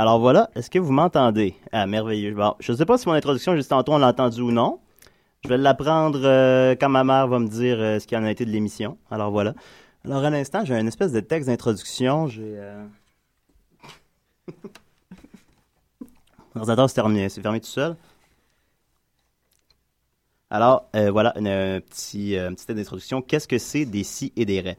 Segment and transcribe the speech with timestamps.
[0.00, 1.54] Alors voilà, est-ce que vous m'entendez?
[1.72, 2.32] Ah, merveilleux.
[2.32, 4.80] Bon, je ne sais pas si mon introduction juste tantôt on l'a entendu ou non.
[5.44, 8.30] Je vais l'apprendre euh, quand ma mère va me dire euh, ce qu'il en a
[8.30, 8.96] été de l'émission.
[9.10, 9.52] Alors voilà.
[10.06, 12.28] Alors à l'instant, j'ai une espèce de texte d'introduction.
[12.28, 12.54] J'ai.
[12.56, 12.82] Euh...
[16.64, 17.94] S'est terminé, c'est fermé tout seul.
[20.48, 21.42] Alors euh, voilà, un
[21.82, 23.20] petit, euh, d'introduction.
[23.20, 24.78] Qu'est-ce que c'est des si et des raies?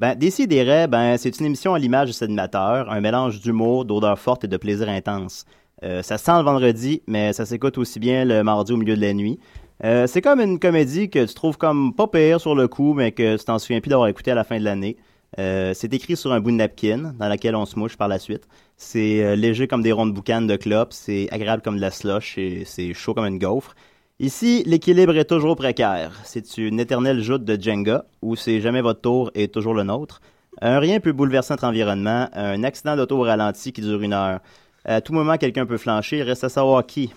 [0.00, 4.44] Ben, ben, c'est une émission à l'image de cet animateur, un mélange d'humour, d'odeur forte
[4.44, 5.44] et de plaisir intense.
[5.84, 9.00] Euh, ça sent le vendredi, mais ça s'écoute aussi bien le mardi au milieu de
[9.00, 9.38] la nuit.
[9.84, 13.12] Euh, c'est comme une comédie que tu trouves comme pas pire sur le coup, mais
[13.12, 14.96] que tu t'en souviens plus d'avoir écouté à la fin de l'année.
[15.38, 18.18] Euh, c'est écrit sur un bout de napkin, dans lequel on se mouche par la
[18.18, 18.46] suite.
[18.76, 22.38] C'est léger comme des rondes de boucan de clopes, c'est agréable comme de la slush,
[22.38, 23.74] et c'est chaud comme une gaufre.
[24.22, 26.12] Ici, l'équilibre est toujours précaire.
[26.22, 30.20] C'est une éternelle joute de Jenga, où c'est jamais votre tour et toujours le nôtre.
[30.60, 34.38] Un rien peut bouleverser notre environnement, un accident d'auto au ralenti qui dure une heure.
[34.84, 37.12] À tout moment, quelqu'un peut flancher, il reste à savoir qui.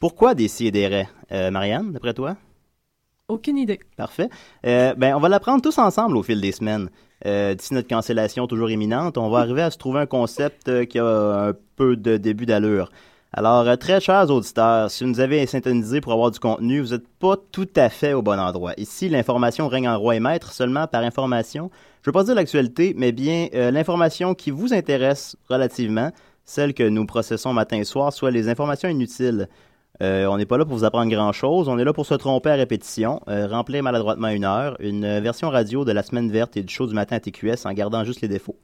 [0.00, 1.08] Pourquoi des si et des raies?
[1.30, 2.36] Euh, Marianne, d'après toi?
[3.28, 3.78] Aucune idée.
[3.96, 4.28] Parfait.
[4.66, 6.90] Euh, ben, on va l'apprendre tous ensemble au fil des semaines.
[7.26, 10.84] Euh, D'ici notre cancellation toujours imminente, on va arriver à se trouver un concept euh,
[10.84, 12.90] qui a un peu de début d'allure.
[13.36, 16.92] Alors, euh, très chers auditeurs, si vous nous avez syntonisé pour avoir du contenu, vous
[16.92, 18.74] n'êtes pas tout à fait au bon endroit.
[18.76, 21.68] Ici, l'information règne en roi et maître seulement par information.
[22.02, 26.12] Je ne veux pas dire l'actualité, mais bien euh, l'information qui vous intéresse relativement,
[26.44, 29.48] celle que nous processons matin et soir, soit les informations inutiles.
[30.00, 32.50] Euh, on n'est pas là pour vous apprendre grand-chose, on est là pour se tromper
[32.50, 36.72] à répétition, remplir maladroitement une heure, une version radio de la semaine verte et du
[36.72, 38.56] show du matin à TQS en gardant juste les défauts.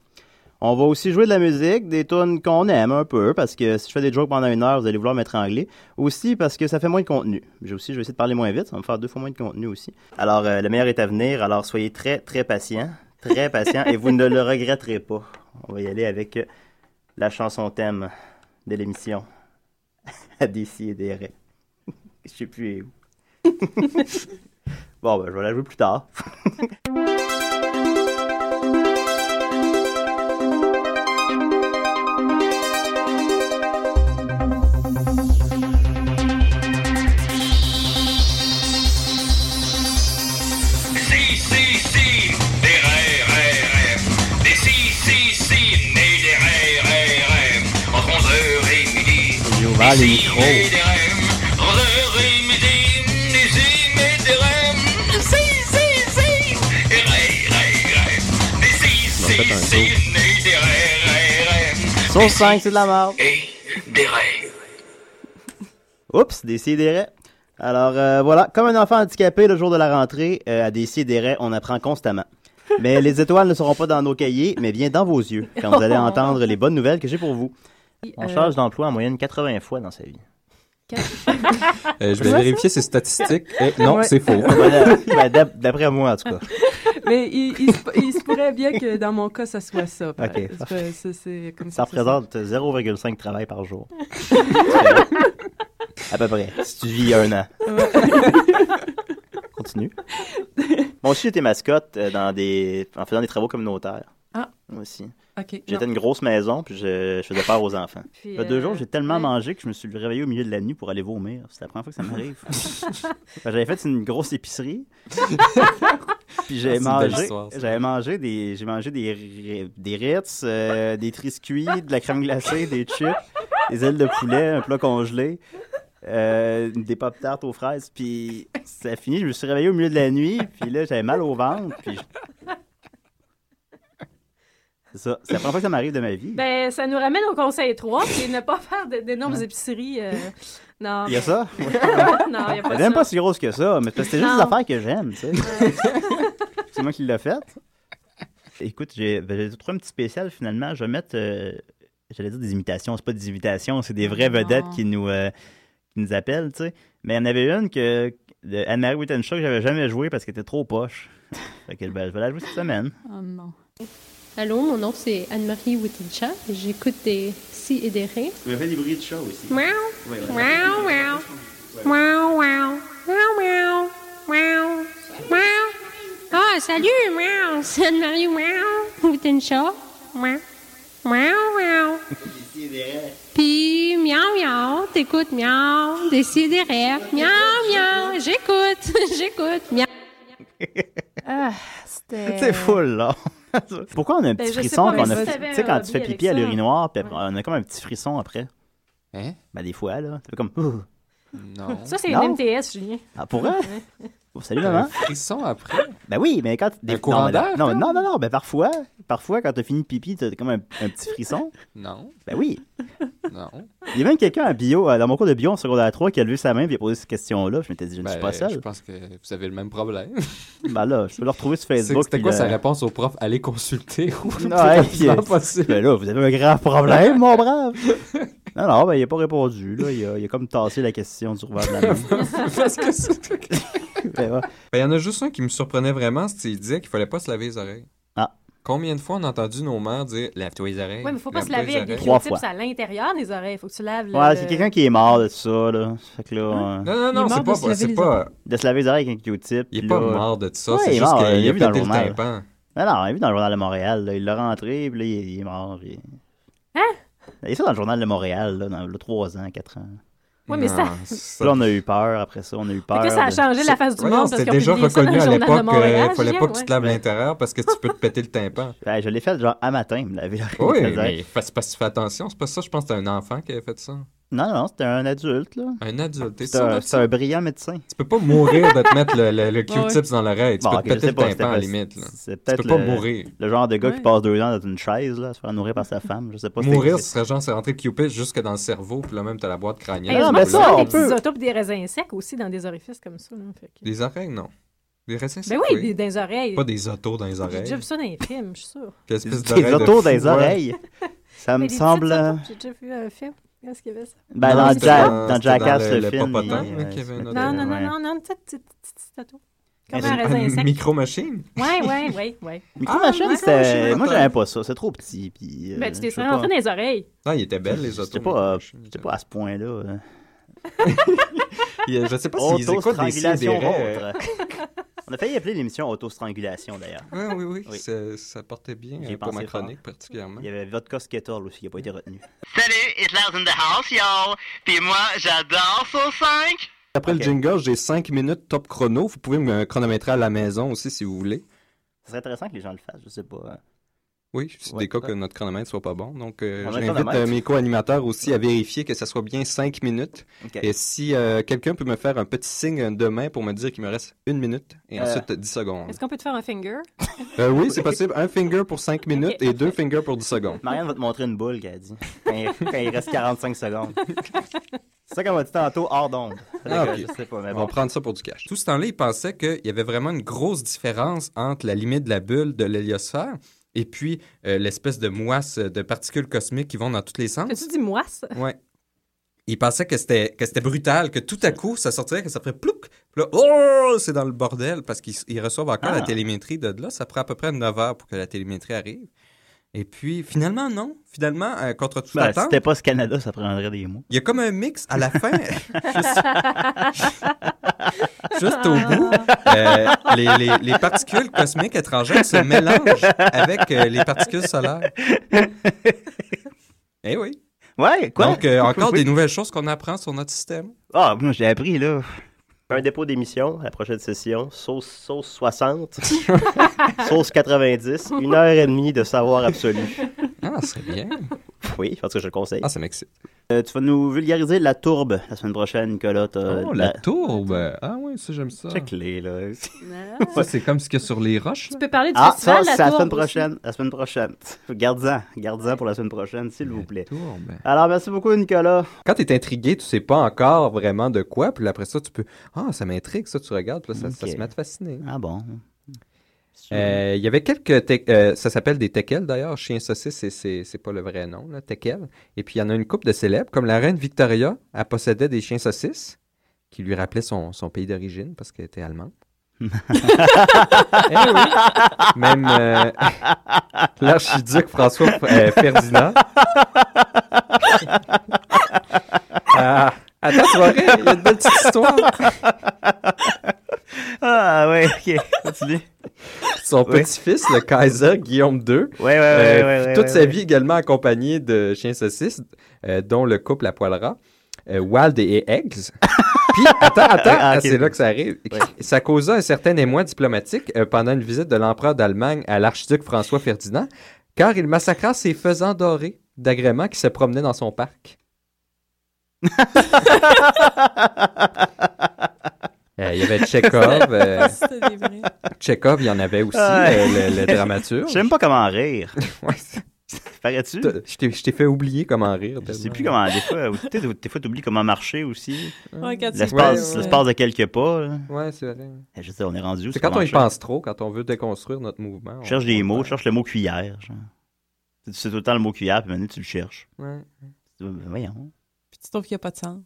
[0.63, 3.79] On va aussi jouer de la musique, des tunes qu'on aime un peu, parce que
[3.79, 5.67] si je fais des jokes pendant une heure, vous allez vouloir m'étrangler.
[5.97, 7.41] Aussi parce que ça fait moins de contenu.
[7.73, 9.31] Aussi, je vais essayer de parler moins vite, ça va me faire deux fois moins
[9.31, 9.91] de contenu aussi.
[10.19, 12.91] Alors, euh, le meilleur est à venir, alors soyez très, très patients,
[13.21, 15.23] très patients, et vous ne le regretterez pas.
[15.67, 16.45] On va y aller avec euh,
[17.17, 18.09] la chanson thème
[18.67, 19.25] de l'émission.
[20.39, 21.17] à décider.
[22.25, 22.91] Je sais plus où.
[25.01, 26.07] bon, ben, je vais la jouer plus tard.
[49.97, 51.81] Des rêves, rêves, rêves.
[62.11, 63.15] Sauce 5, c'est de la merde.
[63.19, 63.39] Et
[63.91, 64.51] des rêves.
[66.13, 67.07] Oups, décidérez.
[67.59, 71.35] Alors euh, voilà, comme un enfant handicapé le jour de la rentrée, euh, à décidérez,
[71.39, 72.25] on apprend constamment.
[72.79, 75.71] Mais les étoiles ne seront pas dans nos cahiers, mais bien dans vos yeux, quand
[75.71, 77.51] vous allez entendre les bonnes nouvelles que j'ai pour vous.
[78.17, 80.17] On Euh, change d'emploi en moyenne 80 fois dans sa vie.
[82.01, 83.45] Euh, je vais vérifier ces statistiques.
[83.59, 84.03] Eh, non, Ouais.
[84.03, 84.41] c'est faux.
[85.55, 86.39] D'après moi, en tout cas.
[87.05, 90.09] Mais il, il, se, il se pourrait bien que dans mon cas, ça soit ça.
[90.09, 90.91] Ok, C'est- parfait.
[90.91, 93.87] c'est- c'est comme Ça représente 0,5 travail par jour.
[96.11, 96.49] à peu près.
[96.63, 97.45] Si tu vis un an.
[99.55, 99.91] Continue.
[101.03, 102.89] Moi aussi, j'étais mascotte euh, dans des...
[102.95, 104.11] en faisant des travaux communautaires.
[104.33, 104.49] Ah.
[104.69, 105.05] Moi aussi.
[105.67, 108.03] J'étais une grosse maison, puis je, je faisais peur aux enfants.
[108.23, 109.21] Il y a deux euh, jours, j'ai tellement ouais.
[109.21, 111.43] mangé que je me suis réveillé au milieu de la nuit pour aller vomir.
[111.49, 112.35] C'est la première fois que ça m'arrive.
[113.43, 114.85] J'avais fait une grosse épicerie.
[115.09, 120.95] puis Ah, j'avais belle mangé, j'avais mangé des, j'ai mangé des, ri- des Ritz, euh,
[120.97, 123.07] des triscuits, de la crème glacée, des chips,
[123.69, 125.39] des ailes de poulet, un plat congelé.
[126.07, 129.19] euh, des pop tarts aux fraises, puis ça a fini.
[129.19, 131.75] Je me suis réveillé au milieu de la nuit, puis là j'avais mal au ventre,
[131.83, 131.97] puis
[134.97, 135.19] ça.
[135.23, 136.31] C'est la première fois que ça m'arrive de ma vie.
[136.33, 139.99] Ben, ça nous ramène au conseil 3, c'est ne pas faire de- d'énormes épiceries.
[140.01, 140.11] euh,
[140.81, 141.05] Non.
[141.07, 141.47] Il y a ça?
[142.31, 142.77] non, il n'y a pas ça.
[142.79, 145.31] même pas si grosse que ça, mais c'est juste des affaires que j'aime, tu sais.
[146.71, 147.37] c'est moi qui l'ai fait.
[148.59, 150.73] Écoute, j'ai ben, j'ai trouvé un petit spécial finalement.
[150.73, 151.51] Je vais mettre, euh,
[152.09, 154.39] j'allais dire des imitations, c'est pas des imitations, c'est des vraies Non.
[154.39, 155.29] vedettes qui nous, euh,
[155.93, 156.73] qui nous appellent, tu sais.
[157.03, 158.11] Mais il y en avait une que,
[158.43, 161.09] de Anne-Marie Wittenshaw que j'avais jamais joué parce qu'elle était trop poche.
[161.67, 162.89] fait que ben, je vais la jouer cette semaine.
[163.07, 163.53] Oh non.
[164.37, 168.31] Allô, mon nom c'est Anne-Marie Wittenshaw et j'écoute des si et des ré.
[168.45, 169.51] Tu fait des bruits de chat aussi.
[169.53, 169.67] Miaou,
[170.09, 171.19] Oui, miaou, miaou,
[171.85, 173.89] miaou, miaou, miaou,
[174.29, 174.85] miaou,
[175.29, 175.67] miaou.
[176.31, 179.75] Ah, salut, miaou, c'est Anne-Marie, miaou, Wittenshaw,
[180.15, 180.39] miaou,
[181.03, 181.97] miaou, miaou.
[183.33, 189.87] Puis, miaou, miaou, t'écoutes, miaou, des si et des ré, miaou, miaou, j'écoute, j'écoute, miaou.
[191.27, 191.51] Ah,
[191.85, 192.37] c'était.
[192.39, 193.13] C'est full, là.
[193.95, 195.91] Pourquoi on a un Ben, petit frisson pas, quand on a Tu sais, quand tu
[195.91, 197.07] fais pipi à l'urinoir, puis Ouais.
[197.09, 198.47] après, on a comme un petit frisson après?
[199.13, 199.33] Hein?
[199.53, 200.19] Ben, des fois, là.
[200.23, 200.51] Ça fait comme.
[201.33, 201.77] Non.
[201.85, 202.23] Ça, c'est Non.
[202.23, 202.97] une MTS, Julien.
[203.17, 203.51] Ah, pour vrai?
[204.33, 204.87] Oh, salut, maman.
[204.87, 205.77] frisson après?
[206.07, 206.71] Ben oui, mais quand.
[206.81, 206.97] Des...
[206.97, 208.71] Courant non, mais d'air, non, non, non, non, ben parfois,
[209.05, 211.51] parfois, quand t'as fini de pipi, t'as comme un, un petit frisson.
[211.75, 212.11] Non.
[212.25, 212.57] Ben oui.
[213.33, 213.49] Non.
[213.93, 215.91] Il y a même quelqu'un en bio, euh, dans mon cours de bio en secondaire
[215.91, 217.61] 3, qui a levé sa main et a posé cette question-là.
[217.61, 218.61] Je m'étais dit, je ne suis Ben, pas Je seul.
[218.61, 220.11] pense que vous avez le même problème.
[220.69, 222.03] Ben là, je peux le retrouver sur C'est- Facebook.
[222.05, 223.13] C'était puis quoi le- sa réponse au prof?
[223.19, 224.13] Allez consulter?
[224.23, 225.65] Ou le plus Ouais, rapidement puis, possible?
[225.67, 227.73] Ben là, vous avez un grave problème, mon brave.
[228.55, 229.75] Non, non, ben il a pas répondu.
[229.75, 229.91] Là.
[229.91, 231.97] Il, a, il a comme tassé la question du revers de la main.
[232.55, 233.19] Parce que c'est...
[234.15, 234.41] Ben, ouais.
[234.73, 236.89] Ben, il y en a juste un qui me surprenait vraiment, c'est qu'il disait qu'il
[236.89, 237.85] fallait pas se laver les oreilles.
[238.15, 238.31] Ah.
[238.63, 241.03] Combien de fois on a entendu nos mères dire lave-toi les oreilles?
[241.05, 242.19] Oui, mais faut pas se laver les avec des fois.
[242.43, 243.57] à l'intérieur des oreilles.
[243.59, 244.13] Faut que tu laves le.
[244.15, 245.71] Ouais, c'est quelqu'un qui est mort de ça.
[245.71, 245.93] Là.
[246.17, 248.81] Fait que là, euh, Non, non, non, c'est de pas, c'est pas, de se laver
[248.81, 249.67] les oreilles avec un Q-tip.
[249.71, 251.51] il est pas mort de ça, Ouais, c'est il est juste qu'il il a est
[251.53, 252.15] vu dans le journal.
[252.75, 254.05] Non, non, il est vu dans le journal de Montréal.
[254.05, 254.13] là.
[254.15, 255.77] Il l'a rentré, puis là, il, il est mort.
[255.79, 256.17] puis- Hein?
[257.43, 259.87] Il est ça dans le journal de Montréal, là, dans le 3 ans, 4 ans.
[260.49, 262.19] Oui, mais ça- ça- là, on a eu peur.
[262.19, 263.01] Après ça, on a eu peur.
[263.01, 265.47] que ça a de- changé la face du monde c'était déjà reconnu le à l'époque
[265.47, 265.69] qu'il
[266.15, 268.27] fallait Julien, pas que tu te laves l'intérieur parce que tu peux te péter le
[268.27, 268.73] tympan.
[268.85, 270.41] Ouais, je l'ai fait genre à matin, me laver.
[270.59, 272.27] Oui, mais fais- c'est parce que tu fais attention.
[272.27, 273.93] C'est pas ça, je pense que c'était un enfant qui avait fait ça.
[274.33, 275.73] Non, non, c'était un adulte, là.
[275.81, 276.37] Un adulte.
[276.37, 277.73] T'es C'est sûr un, c'est brillant médecin.
[277.73, 280.57] Tu peux pas mourir de te mettre le, le, le Q-tips dans l'oreille.
[280.57, 281.95] Tu Bon, peux ok, te péter le pas, tympan à la limite.
[281.97, 282.03] là.
[282.13, 283.27] C'est Tu peux pas mourir.
[283.37, 283.95] le genre de gars Ouais.
[283.95, 286.29] qui passe deux ans dans une chaise, là, se faire nourrir par sa femme.
[286.31, 286.61] Je sais pas.
[286.61, 289.37] Mourir, ce serait genre, c'est rentrer le Q-tips jusque dans le cerveau, puis là même,
[289.37, 290.17] t'as la boîte crânienne.
[290.17, 291.03] Non, mais ça, on des peut.
[291.09, 293.35] petits autos pis des raisins secs aussi dans des orifices comme ça.
[293.35, 293.43] là.
[293.59, 294.47] Fait que- Des oreilles, non.
[295.09, 296.55] Des raisins Ben secs, oui, des- dans les oreilles.
[296.55, 297.61] Pas des autos dans les J'ai oreilles.
[297.63, 298.79] déjà vu ça dans les films, je suis
[299.09, 300.29] espèce Des autos dans les ouais.
[300.31, 300.75] oreilles.
[301.35, 302.11] Ça Mais me des semble.
[302.11, 303.33] euh, J'ai déjà vu un film.
[303.63, 304.15] Qu'est-ce qu'il y avait ça?
[304.33, 306.31] Ben, Non, dans, c'était Jack- dans- dans c'était Jackass, dans le, film.
[306.31, 306.73] popotin, il-
[307.11, 307.81] euh, Non, non, non, ouais.
[307.81, 309.41] non, non, une petite, petite, petite, petite auto.
[309.91, 310.63] Comme Mais un raisin sec.
[310.65, 311.43] micro-machine?
[311.57, 312.61] Ouais, ouais, ouais, ouais.
[312.79, 313.95] Micro-machine, Ah, c'était.
[313.95, 314.63] Moi, j'aimais pas ça.
[314.63, 315.29] C'est trop petit.
[315.31, 317.05] Puis, euh, Ben, tu t'es rentré dans les oreilles.
[317.25, 318.09] Non, il était belle, les autos.
[318.13, 318.59] J'étais pas, euh,
[319.03, 319.65] pas à ce point-là.
[319.65, 319.97] euh.
[321.87, 324.11] Je sais pas s'ils écoutent des Autostrangulation sidérés.
[325.07, 327.01] On a failli appeler l'émission Autostrangulation d'ailleurs.
[327.11, 327.65] Oui, oui, oui.
[327.69, 327.77] Oui.
[327.79, 330.39] Ça, ça portait bien pour ma chronique, particulièrement.
[330.39, 332.21] Il y avait Vodka Skettle aussi qui n'a pas été retenu.
[332.61, 334.35] Salut, it's Loud in the house, y'all.
[334.65, 336.69] Puis moi, j'adore Sauce 5.
[336.93, 339.07] Après le jingle, j'ai 5 minutes top chrono.
[339.07, 341.43] Vous pouvez me chronométrer à la maison aussi si vous voulez.
[342.03, 343.57] Ce serait intéressant que les gens le fassent, je sais pas.
[344.33, 344.79] Oui, c'est Ouais.
[344.79, 346.11] des cas que notre chronomètre soit pas bon.
[346.13, 350.25] Donc, euh, j'invite euh, mes co-animateurs aussi à vérifier que ça soit bien 5 minutes.
[350.61, 353.73] Et si euh, quelqu'un peut me faire un petit signe de main pour me dire
[353.73, 355.03] qu'il me reste une minute et Euh.
[355.03, 355.89] ensuite 10 secondes.
[355.89, 356.77] Est-ce qu'on peut te faire un finger?
[357.39, 358.11] Euh, oui, c'est possible.
[358.15, 360.59] Un finger pour 5 minutes et deux fingers pour 10 secondes.
[360.63, 361.93] Marianne va te montrer une boule qu'elle a dit.
[362.25, 363.93] Quand il, quand il reste 45 secondes.
[365.05, 366.33] C'est ça qu'on m'a dit tantôt hors d'onde.
[366.65, 366.89] Ah, ok.
[366.97, 368.45] Je sais pas, mais On va prendre ça pour du cash.
[368.47, 372.03] Tout ce temps-là, il pensait qu'il y avait vraiment une grosse différence entre la limite
[372.05, 373.35] de la bulle de l'héliosphère
[373.75, 377.49] et puis euh, l'espèce de moisse de particules cosmiques qui vont dans tous les sens.
[377.49, 378.25] As-tu dit moisse?
[378.35, 378.55] Ouais.
[379.47, 382.39] Il pensait que c'était que c'était brutal, que tout à coup, ça sortirait, que ça
[382.39, 382.87] ferait plouc.
[383.11, 385.99] Puis là, oh, c'est dans le bordel parce qu'ils ils reçoivent encore Ah.
[385.99, 386.89] la télémétrie de là.
[386.89, 389.07] Ça prend à peu près 9 heures pour que la télémétrie arrive.
[389.73, 390.97] Et puis, finalement, non.
[391.13, 394.03] Finalement, euh, contre toute Ben, si attente, c'était pas ce Canada, ça prendrait des mots.
[394.09, 395.31] il y a comme un mix à la fin.
[395.95, 396.21] juste,
[398.39, 399.11] juste au bout,
[399.55, 399.87] euh,
[400.17, 404.89] les, les- les particules cosmiques étrangères se mélangent avec euh, les particules solaires.
[407.03, 407.31] Eh oui.
[407.79, 408.27] Ouais, quoi?
[408.27, 408.99] Donc, euh, encore Oui.
[409.03, 410.67] des nouvelles choses qu'on apprend sur notre système.
[410.93, 412.01] Ah, moi, j'ai appris, là.
[412.71, 414.47] Un dépôt d'émission à la prochaine session.
[414.49, 415.99] Sauce, sauce 60.
[417.09, 418.13] sauce 90.
[418.21, 419.79] Une heure et demie de savoir absolu.
[420.43, 421.07] Ah, c'est bien.
[421.77, 422.59] Oui, parce que je le conseille.
[422.63, 423.07] Ah, ça m'excite.
[423.51, 426.27] Euh, tu vas nous vulgariser la tourbe la semaine prochaine, Nicolas.
[426.27, 427.55] t'as- Oh, la tourbe.
[427.81, 428.69] Ah oui, ça, j'aime ça.
[428.69, 429.53] Check-les, là.
[430.33, 431.69] Ça, c'est comme ce qu'il y a sur les roches.
[431.69, 433.09] Tu peux parler du Ah, festival ça, de la c'est la semaine aussi?
[433.15, 433.59] prochaine.
[433.63, 434.35] La semaine prochaine.
[434.71, 435.21] Garde-en.
[435.37, 437.05] Garde-en pour la semaine prochaine, s'il vous plaît.
[437.05, 437.51] Tourbe.
[437.63, 438.85] Alors, merci beaucoup, Nicolas.
[439.05, 442.11] Quand tu es intrigué, tu sais pas encore vraiment de quoi, puis après ça, tu
[442.11, 442.25] peux.
[442.55, 444.99] Ah, ça m'intrigue, ça, tu regardes, puis là, ça, ça se met à te fasciner.
[445.07, 445.43] Ah bon?
[446.73, 447.91] Euh, Il y avait quelques.
[448.09, 449.57] euh, ça s'appelle des teckels d'ailleurs.
[449.57, 452.07] Chien saucisse, c'est- pas le vrai nom, là, teckel.
[452.37, 454.85] Et puis il y en a une couple de célèbres, comme la reine Victoria, elle
[454.85, 456.17] possédait des chiens saucisses
[456.69, 459.11] qui lui rappelaient son, son pays d'origine parce qu'elle était allemande.
[459.61, 461.41] Eh oui.
[462.15, 462.91] Même euh,
[464.01, 466.13] l'archiduc François Ferdinand.
[469.57, 471.95] Ah, attends, tu vas rire, il y a une belle petite histoire.
[474.21, 475.15] Ah, ouais, ok.
[475.43, 475.79] Continue.
[476.63, 479.19] Son petit-fils, le Kaiser Guillaume II, Ouais, ouais.
[479.19, 482.41] Euh, toute sa vie également accompagné de chiens saucisses,
[482.87, 484.17] euh, dont le couple à poil ras,
[484.69, 485.91] euh, Wild et Eggs.
[486.53, 488.37] Puis, attends, attends, Ah, c'est là que ça arrive.
[488.79, 493.03] Ça causa un certain émoi diplomatique euh, pendant une visite de l'empereur d'Allemagne à l'archiduc
[493.03, 493.87] François Ferdinand,
[494.35, 498.17] car il massacra ses faisans dorés d'agrément qui se promenaient dans son parc.
[503.31, 504.07] Euh, Il y avait Tchekhov.
[504.13, 504.47] euh.
[505.59, 506.61] Tchekhov, il y en avait aussi, ouais.
[506.99, 508.07] euh, le, le dramaturge.
[508.07, 509.13] Je sais même pas comment rire.
[509.43, 509.55] Ouais?
[510.41, 512.59] T'as- Je t'ai- je t'ai fait oublier comment rire.
[512.67, 513.25] Je sais plus comment.
[513.27, 513.69] Des fois,
[514.21, 515.73] des fois, t'oublies comment marcher aussi.
[515.93, 517.25] Ouais, tu- L'espace ouais.
[517.25, 518.01] de quelques pas.
[518.01, 518.19] là.
[518.27, 518.89] Ouais, c'est vrai.
[519.15, 519.91] Eh, Je sais, on est rendu où?
[519.93, 522.33] C'est quand on y pense trop, quand on veut déconstruire notre mouvement.
[522.33, 523.97] Je on- cherche des mots, je cherche le mot cuillère.
[525.05, 526.89] Tu sais tout le temps le mot cuillère, puis maintenant tu le cherches.
[526.99, 527.19] Ouais.
[527.79, 528.51] Ben, Voyons.
[528.91, 529.83] Puis tu trouves qu'il n'y a pas de sens.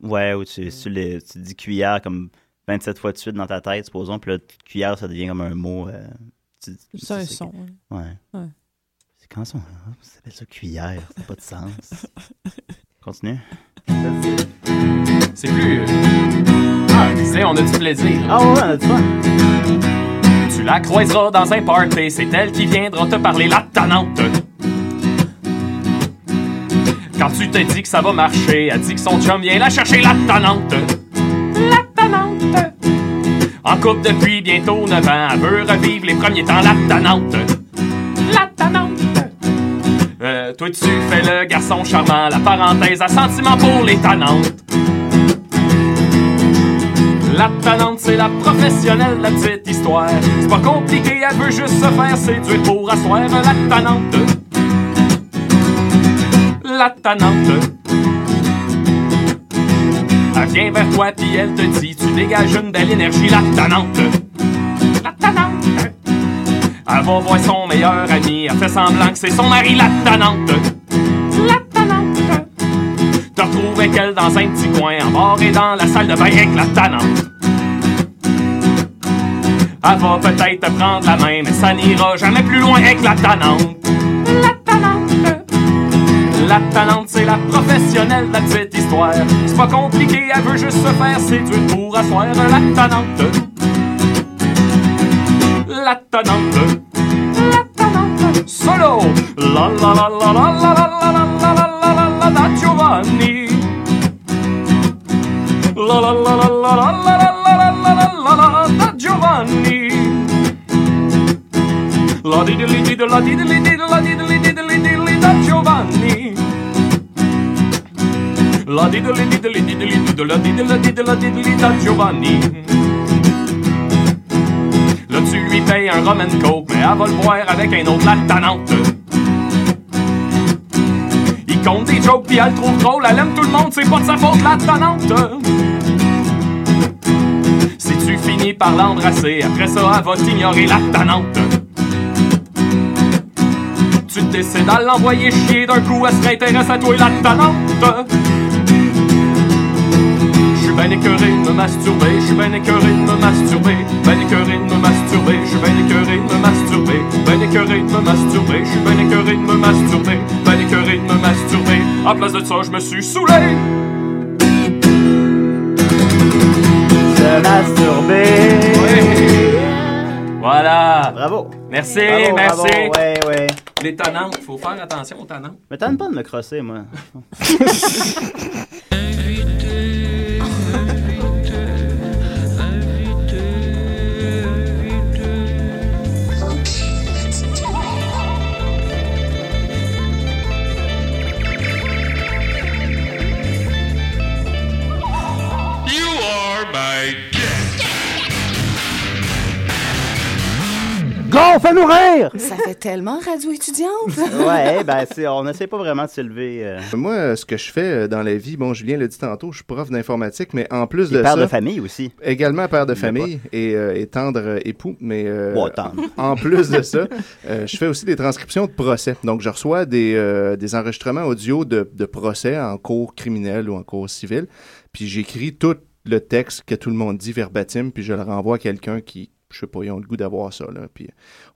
[0.00, 2.30] Ouais, ou tu, tu dis cuillère comme
[2.68, 5.54] 27 fois de suite dans ta tête, supposons, puis là, cuillère, ça devient comme un
[5.54, 5.88] mot.
[5.88, 6.06] euh,
[6.60, 6.72] C'est
[7.12, 7.52] un c'est- son.
[7.90, 7.96] hein.
[7.96, 8.40] Ouais.
[8.40, 8.46] Ouais.
[9.18, 9.58] C'est quand ça?
[9.58, 12.06] hein, Ça s'appelle ça cuillère, ça n'a pas de sens.
[13.04, 13.38] Continue.
[15.34, 15.80] C'est plus.
[15.80, 15.86] euh,
[16.90, 18.20] Ah, tu sais, on a du plaisir.
[18.28, 19.02] Ah ouais, on a du fun.
[20.54, 24.20] Tu la croiseras dans un party, c'est elle qui viendra te parler la tanante.
[27.18, 29.70] Quand tu te dis que ça va marcher, elle dit que son chum vient la
[29.70, 30.74] chercher la tanante.
[33.82, 37.34] Couple depuis bientôt 9 ans, elle veut revivre les premiers temps la tanante.
[38.32, 39.00] La tanante.
[40.22, 44.54] Euh, toi tu fais le garçon charmant, la parenthèse à sentiment pour les tanantes.
[47.36, 50.10] La tanante, c'est la professionnelle la petite histoire.
[50.40, 54.16] C'est pas compliqué, elle veut juste se faire séduire pour asseoir la tanante.
[56.64, 57.82] La tanante.
[60.52, 63.98] Vient vers toi puis elle te dit Tu dégages une belle énergie, la tanante.
[65.02, 65.64] La tanante.
[65.74, 70.50] Elle va voir son meilleur ami, elle fait semblant que c'est son mari, la tanante.
[71.46, 72.18] La tanante.
[73.34, 76.48] Te retrouves avec elle dans un petit coin, embarré dans la salle de bain avec.
[79.84, 83.14] Elle va peut-être te prendre la main, mais ça n'ira jamais plus loin avec la
[83.16, 83.76] tanante.
[86.52, 89.14] La tanante, c'est la professionnelle de la petite histoire.
[89.46, 93.22] C'est pas compliqué, elle veut juste se faire séduire pour asseoir la tanante.
[95.66, 96.58] La tanante.
[97.50, 98.46] La tanante.
[98.46, 99.00] Solo.
[99.38, 103.48] La la la la la la la la la la la la la Giovanni.
[105.74, 109.88] La la la la la la la la la la la la Giovanni.
[112.22, 114.51] La diddly diddle la diddly diddle la diddly diddly diddly
[125.08, 127.86] Là tu lui payes un rum and coke, mais elle va le boire avec un
[127.92, 128.72] autre la tanante.
[131.46, 133.88] Il compte des jokes pis elle le trouve drôle, elle aime tout le monde, c'est
[133.88, 135.12] pas de sa faute la tanante.
[137.78, 141.38] Si tu finis par l'embrasser, après ça elle va t'ignorer la tanante.
[144.08, 148.31] Tu décides à l'envoyer chier d'un coup, elle se réintéresse à toi la tanante.
[150.72, 154.56] Suis ben écœuré de me masturber, je suis ben écœuré de me masturber, ben écœuré
[154.56, 158.64] de me masturber, je suis ben écœuré de me masturber, ben écœuré de me masturber,
[158.64, 161.80] je suis ben écœuré de me masturber, ben écœuré de me masturber.
[162.06, 163.56] À place de ça, je me suis saoulé.
[167.16, 168.24] Se masturber.
[170.40, 171.12] Voilà.
[171.14, 171.50] Bravo.
[171.70, 172.56] Merci, Bravo, merci.
[172.56, 172.92] bravo.
[172.96, 173.46] Ouais, ouais.
[173.82, 175.58] Les tannantes, faut faire attention aux tannantes.
[175.70, 176.78] Mais t'as pas de me crosser, moi.
[201.32, 202.30] Go, fais-nous rire!
[202.36, 203.90] Ça fait tellement radio étudiante.
[204.46, 206.60] ouais, ben, c'est- on essaie pas vraiment de s'élever.
[206.62, 206.78] euh.
[206.94, 209.56] Moi, ce que je fais euh, dans la vie, bon, Julien l'a dit tantôt, je
[209.58, 211.40] suis prof d'informatique, mais en plus de père ça...
[211.40, 212.12] de famille aussi.
[212.22, 216.02] Également père de famille et, euh, et tendre époux, mais euh, Ouais, tendre.
[216.18, 217.06] en plus de ça,
[217.48, 219.16] euh, je fais aussi des transcriptions de procès.
[219.24, 223.74] Donc, je reçois des, euh, des enregistrements audio de, de procès en cours criminel ou
[223.76, 224.46] en cours civil,
[224.92, 228.56] puis j'écris tout le texte que tout le monde dit verbatim, puis je le renvoie
[228.56, 230.82] à quelqu'un qui, je sais pas, ils ont le goût d'avoir ça, là.
[230.92, 231.08] Puis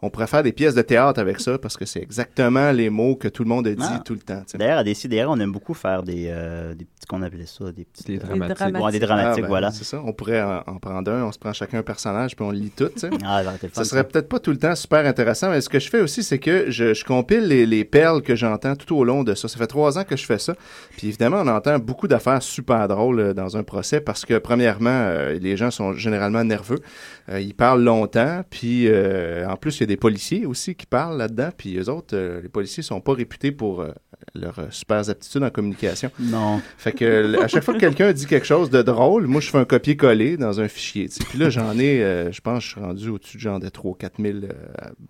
[0.03, 3.17] on pourrait faire des pièces de théâtre avec ça, parce que c'est exactement les mots
[3.17, 4.03] que tout le monde a dit Ah.
[4.05, 4.43] tout le temps.
[4.55, 7.85] D'ailleurs, à Décidérés, on aime beaucoup faire des, euh, des petits, qu'on appelait ça, des
[7.85, 8.05] petits...
[8.05, 8.77] Des euh, dramatiques.
[8.85, 9.71] Ouais, des dramatiques, Ah, ben, voilà.
[9.71, 10.01] C'est ça.
[10.05, 12.59] On pourrait en, en prendre un, on se prend chacun un personnage, puis on le
[12.59, 12.91] lit tout.
[13.25, 15.89] Ah, fun, Ça serait peut-être pas tout le temps super intéressant, mais ce que je
[15.89, 19.25] fais aussi, c'est que je, je compile les, les perles que j'entends tout au long
[19.25, 19.49] de ça.
[19.49, 20.55] Ça fait trois ans que je fais ça.
[20.97, 24.91] Puis évidemment, on entend beaucoup d'affaires super drôles euh, dans un procès parce que, premièrement,
[24.91, 26.81] euh, les gens sont généralement nerveux.
[27.31, 30.85] Euh, ils parlent longtemps, puis euh, en plus, il y a des policiers aussi qui
[30.87, 33.93] parlent là-dedans, puis eux autres, euh, les policiers sont pas réputés pour euh,
[34.35, 36.11] leurs super aptitudes en communication.
[36.21, 36.61] Non.
[36.77, 39.59] Fait que à chaque fois que quelqu'un dit quelque chose de drôle, moi je fais
[39.59, 41.09] un copier-coller dans un fichier.
[41.31, 44.15] Puis là j'en ai, je pense, je suis rendu au-dessus de genre de 3 4
[44.21, 44.49] 000 euh,